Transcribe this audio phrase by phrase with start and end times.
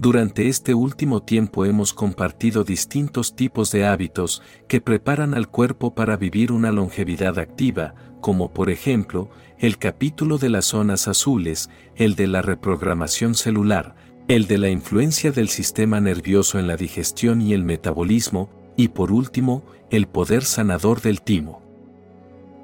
[0.00, 6.16] Durante este último tiempo hemos compartido distintos tipos de hábitos que preparan al cuerpo para
[6.16, 12.28] vivir una longevidad activa, como por ejemplo, el capítulo de las zonas azules, el de
[12.28, 13.96] la reprogramación celular,
[14.28, 19.10] el de la influencia del sistema nervioso en la digestión y el metabolismo, y por
[19.10, 21.67] último, el poder sanador del timo.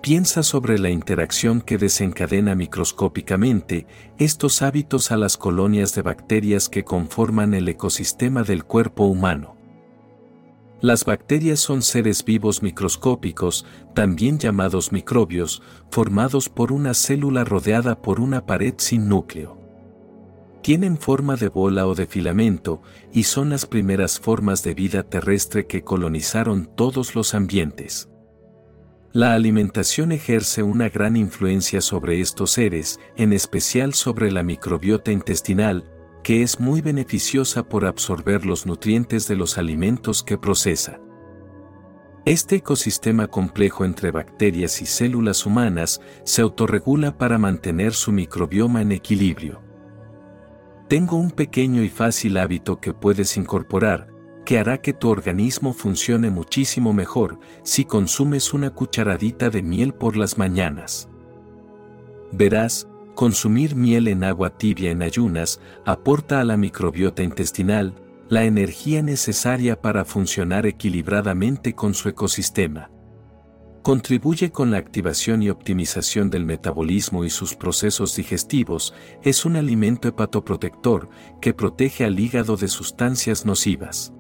[0.05, 3.87] Piensa sobre la interacción que desencadena microscópicamente
[4.19, 9.57] estos hábitos a las colonias de bacterias que conforman el ecosistema del cuerpo humano.
[10.83, 13.65] Las bacterias son seres vivos microscópicos,
[13.95, 19.59] también llamados microbios, formados por una célula rodeada por una pared sin núcleo.
[20.61, 25.67] Tienen forma de bola o de filamento y son las primeras formas de vida terrestre
[25.67, 28.11] que colonizaron todos los ambientes.
[29.15, 35.89] La alimentación ejerce una gran influencia sobre estos seres, en especial sobre la microbiota intestinal,
[36.25, 40.99] que es muy beneficiosa por absorber los nutrientes de los alimentos que procesa.
[42.25, 48.91] Este ecosistema complejo entre bacterias y células humanas se autorregula para mantener su microbioma en
[48.91, 49.63] equilibrio.
[50.89, 54.09] Tengo un pequeño y fácil hábito que puedes incorporar,
[54.45, 60.17] que hará que tu organismo funcione muchísimo mejor si consumes una cucharadita de miel por
[60.17, 61.09] las mañanas.
[62.33, 67.95] Verás, consumir miel en agua tibia en ayunas aporta a la microbiota intestinal
[68.29, 72.91] la energía necesaria para funcionar equilibradamente con su ecosistema.
[73.83, 80.09] Contribuye con la activación y optimización del metabolismo y sus procesos digestivos, es un alimento
[80.09, 81.11] hepatoprotector
[81.43, 84.15] que protege al hígado de sustancias nocivas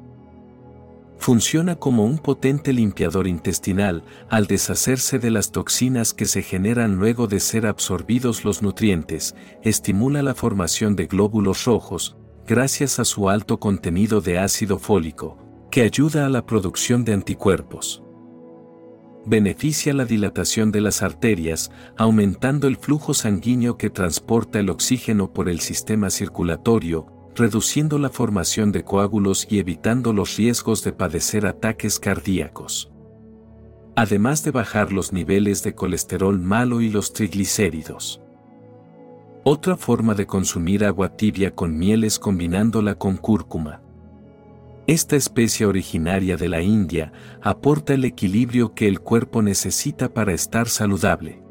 [1.25, 7.28] funciona como un potente limpiador intestinal al deshacerse de las toxinas que se generan luego
[7.28, 13.58] de ser absorbidos los nutrientes, estimula la formación de glóbulos rojos, gracias a su alto
[13.58, 15.39] contenido de ácido fólico,
[15.70, 18.03] que ayuda a la producción de anticuerpos.
[19.25, 25.49] Beneficia la dilatación de las arterias, aumentando el flujo sanguíneo que transporta el oxígeno por
[25.49, 31.99] el sistema circulatorio, reduciendo la formación de coágulos y evitando los riesgos de padecer ataques
[31.99, 32.93] cardíacos.
[33.97, 38.21] Además de bajar los niveles de colesterol malo y los triglicéridos.
[39.44, 43.83] Otra forma de consumir agua tibia con miel es combinándola con cúrcuma.
[44.87, 47.12] Esta especie originaria de la India
[47.43, 51.43] aporta el equilibrio que el cuerpo necesita para estar saludable.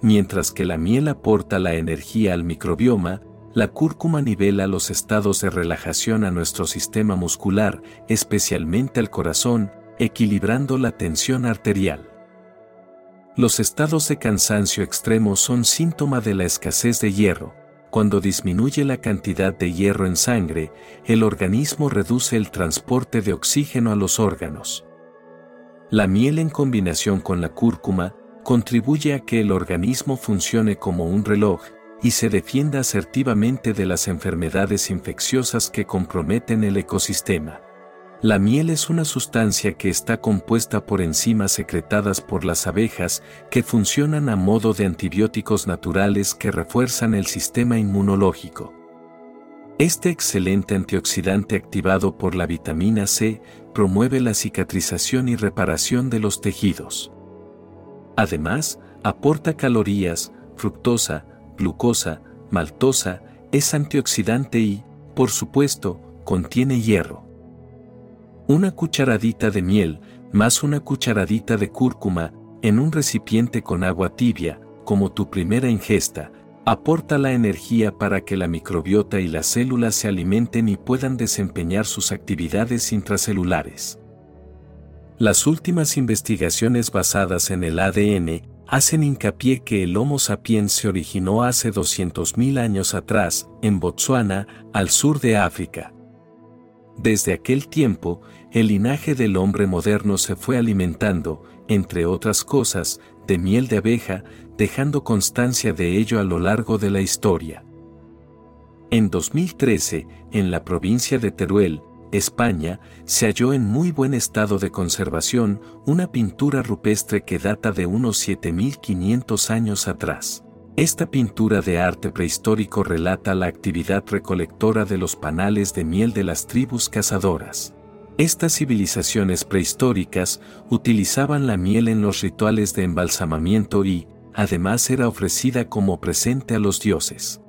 [0.00, 3.22] Mientras que la miel aporta la energía al microbioma,
[3.54, 10.78] la cúrcuma nivela los estados de relajación a nuestro sistema muscular, especialmente al corazón, equilibrando
[10.78, 12.08] la tensión arterial.
[13.36, 17.54] Los estados de cansancio extremo son síntoma de la escasez de hierro.
[17.90, 20.72] Cuando disminuye la cantidad de hierro en sangre,
[21.04, 24.86] el organismo reduce el transporte de oxígeno a los órganos.
[25.90, 28.14] La miel en combinación con la cúrcuma
[28.44, 31.60] contribuye a que el organismo funcione como un reloj,
[32.02, 37.60] y se defienda asertivamente de las enfermedades infecciosas que comprometen el ecosistema.
[38.20, 43.62] La miel es una sustancia que está compuesta por enzimas secretadas por las abejas que
[43.62, 48.72] funcionan a modo de antibióticos naturales que refuerzan el sistema inmunológico.
[49.78, 53.42] Este excelente antioxidante activado por la vitamina C
[53.74, 57.10] promueve la cicatrización y reparación de los tejidos.
[58.16, 61.26] Además, aporta calorías, fructosa,
[61.62, 64.84] glucosa, maltosa, es antioxidante y,
[65.14, 67.24] por supuesto, contiene hierro.
[68.48, 70.00] Una cucharadita de miel,
[70.32, 76.32] más una cucharadita de cúrcuma, en un recipiente con agua tibia, como tu primera ingesta,
[76.64, 81.86] aporta la energía para que la microbiota y las células se alimenten y puedan desempeñar
[81.86, 83.98] sus actividades intracelulares.
[85.18, 91.42] Las últimas investigaciones basadas en el ADN hacen hincapié que el Homo sapiens se originó
[91.42, 95.92] hace 200.000 años atrás, en Botsuana, al sur de África.
[96.96, 103.36] Desde aquel tiempo, el linaje del hombre moderno se fue alimentando, entre otras cosas, de
[103.36, 104.24] miel de abeja,
[104.56, 107.66] dejando constancia de ello a lo largo de la historia.
[108.90, 111.82] En 2013, en la provincia de Teruel,
[112.12, 117.86] España, se halló en muy buen estado de conservación una pintura rupestre que data de
[117.86, 120.44] unos 7500 años atrás.
[120.76, 126.24] Esta pintura de arte prehistórico relata la actividad recolectora de los panales de miel de
[126.24, 127.74] las tribus cazadoras.
[128.18, 135.68] Estas civilizaciones prehistóricas utilizaban la miel en los rituales de embalsamamiento y, además, era ofrecida
[135.68, 137.40] como presente a los dioses.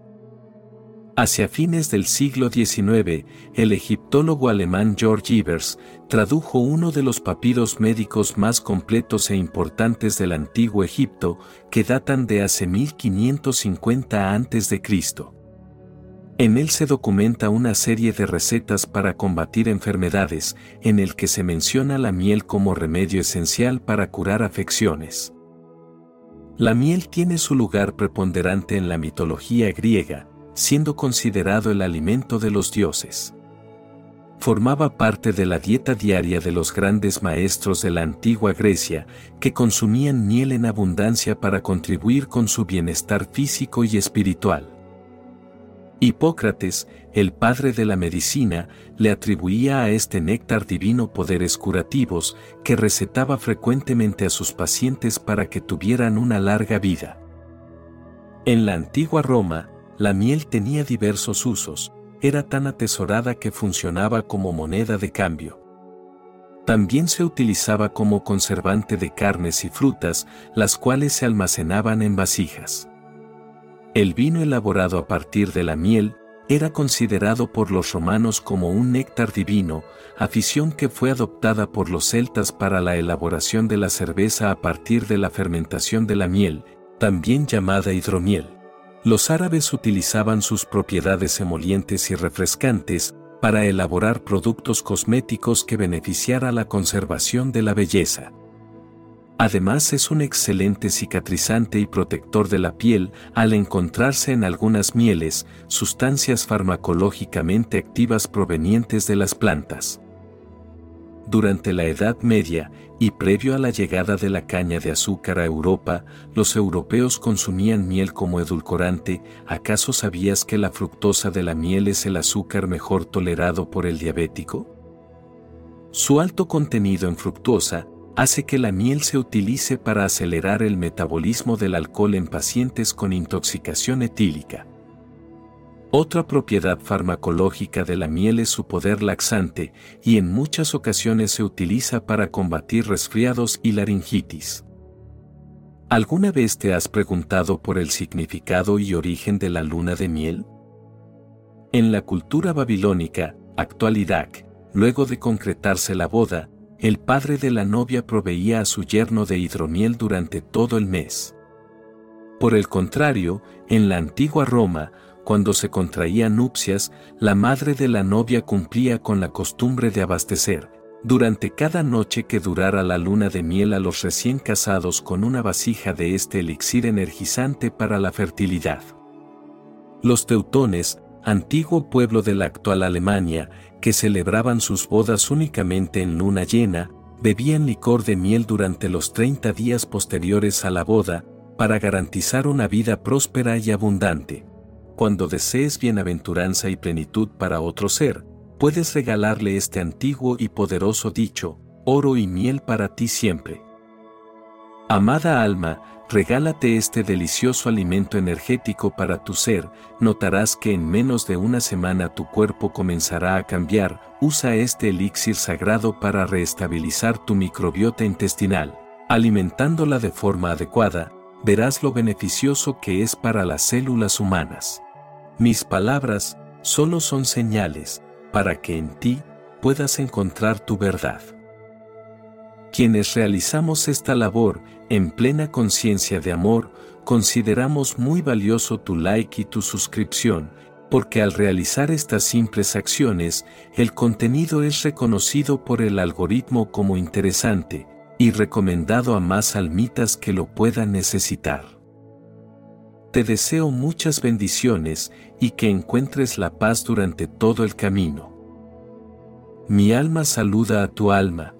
[1.15, 5.77] Hacia fines del siglo XIX, el egiptólogo alemán George Evers
[6.10, 11.38] tradujo uno de los papiros médicos más completos e importantes del antiguo Egipto,
[11.69, 14.81] que datan de hace 1550 a.C.
[16.39, 21.44] En él se documenta una serie de recetas para combatir enfermedades, en el que se
[21.44, 25.31] menciona la miel como remedio esencial para curar afecciones.
[26.57, 32.51] La miel tiene su lugar preponderante en la mitología griega, siendo considerado el alimento de
[32.51, 33.33] los dioses.
[34.39, 39.07] Formaba parte de la dieta diaria de los grandes maestros de la antigua Grecia,
[39.39, 44.69] que consumían miel en abundancia para contribuir con su bienestar físico y espiritual.
[46.01, 48.67] Hipócrates, el padre de la medicina,
[48.97, 52.35] le atribuía a este néctar divino poderes curativos
[52.65, 57.17] que recetaba frecuentemente a sus pacientes para que tuvieran una larga vida.
[58.44, 64.53] En la antigua Roma, la miel tenía diversos usos, era tan atesorada que funcionaba como
[64.53, 65.59] moneda de cambio.
[66.65, 70.25] También se utilizaba como conservante de carnes y frutas,
[70.55, 72.87] las cuales se almacenaban en vasijas.
[73.93, 76.15] El vino elaborado a partir de la miel
[76.49, 79.83] era considerado por los romanos como un néctar divino,
[80.17, 85.07] afición que fue adoptada por los celtas para la elaboración de la cerveza a partir
[85.07, 86.63] de la fermentación de la miel,
[86.99, 88.62] también llamada hidromiel.
[89.05, 96.69] Los árabes utilizaban sus propiedades emolientes y refrescantes para elaborar productos cosméticos que beneficiara la
[96.69, 98.31] conservación de la belleza.
[99.38, 105.47] Además es un excelente cicatrizante y protector de la piel al encontrarse en algunas mieles,
[105.67, 110.00] sustancias farmacológicamente activas provenientes de las plantas.
[111.27, 115.45] Durante la Edad Media, y previo a la llegada de la caña de azúcar a
[115.45, 121.87] Europa, los europeos consumían miel como edulcorante, ¿acaso sabías que la fructosa de la miel
[121.87, 124.67] es el azúcar mejor tolerado por el diabético?
[125.91, 131.57] Su alto contenido en fructosa hace que la miel se utilice para acelerar el metabolismo
[131.57, 134.65] del alcohol en pacientes con intoxicación etílica.
[135.95, 141.43] Otra propiedad farmacológica de la miel es su poder laxante y en muchas ocasiones se
[141.43, 144.65] utiliza para combatir resfriados y laringitis.
[145.89, 150.47] ¿Alguna vez te has preguntado por el significado y origen de la luna de miel?
[151.71, 154.29] En la cultura babilónica, actualidad,
[154.73, 156.49] luego de concretarse la boda,
[156.79, 161.35] el padre de la novia proveía a su yerno de hidromiel durante todo el mes.
[162.39, 164.91] Por el contrario, en la antigua Roma,
[165.23, 170.69] cuando se contraían nupcias, la madre de la novia cumplía con la costumbre de abastecer,
[171.03, 175.41] durante cada noche que durara la luna de miel a los recién casados con una
[175.41, 178.83] vasija de este elixir energizante para la fertilidad.
[180.01, 183.49] Los teutones, antiguo pueblo de la actual Alemania,
[183.81, 186.89] que celebraban sus bodas únicamente en luna llena,
[187.21, 191.25] bebían licor de miel durante los 30 días posteriores a la boda,
[191.57, 194.45] para garantizar una vida próspera y abundante.
[194.95, 198.23] Cuando desees bienaventuranza y plenitud para otro ser,
[198.59, 203.61] puedes regalarle este antiguo y poderoso dicho, oro y miel para ti siempre.
[204.89, 209.67] Amada alma, regálate este delicioso alimento energético para tu ser,
[209.99, 215.35] notarás que en menos de una semana tu cuerpo comenzará a cambiar, usa este elixir
[215.35, 218.77] sagrado para reestabilizar tu microbiota intestinal,
[219.09, 221.12] alimentándola de forma adecuada,
[221.43, 224.81] verás lo beneficioso que es para las células humanas.
[225.38, 229.21] Mis palabras solo son señales para que en ti
[229.62, 231.21] puedas encontrar tu verdad.
[232.71, 236.71] Quienes realizamos esta labor en plena conciencia de amor,
[237.03, 240.51] consideramos muy valioso tu like y tu suscripción,
[240.89, 243.45] porque al realizar estas simples acciones,
[243.75, 247.88] el contenido es reconocido por el algoritmo como interesante
[248.24, 251.65] y recomendado a más almitas que lo puedan necesitar.
[253.12, 255.12] Te deseo muchas bendiciones
[255.42, 258.34] y que encuentres la paz durante todo el camino.
[259.68, 261.53] Mi alma saluda a tu alma,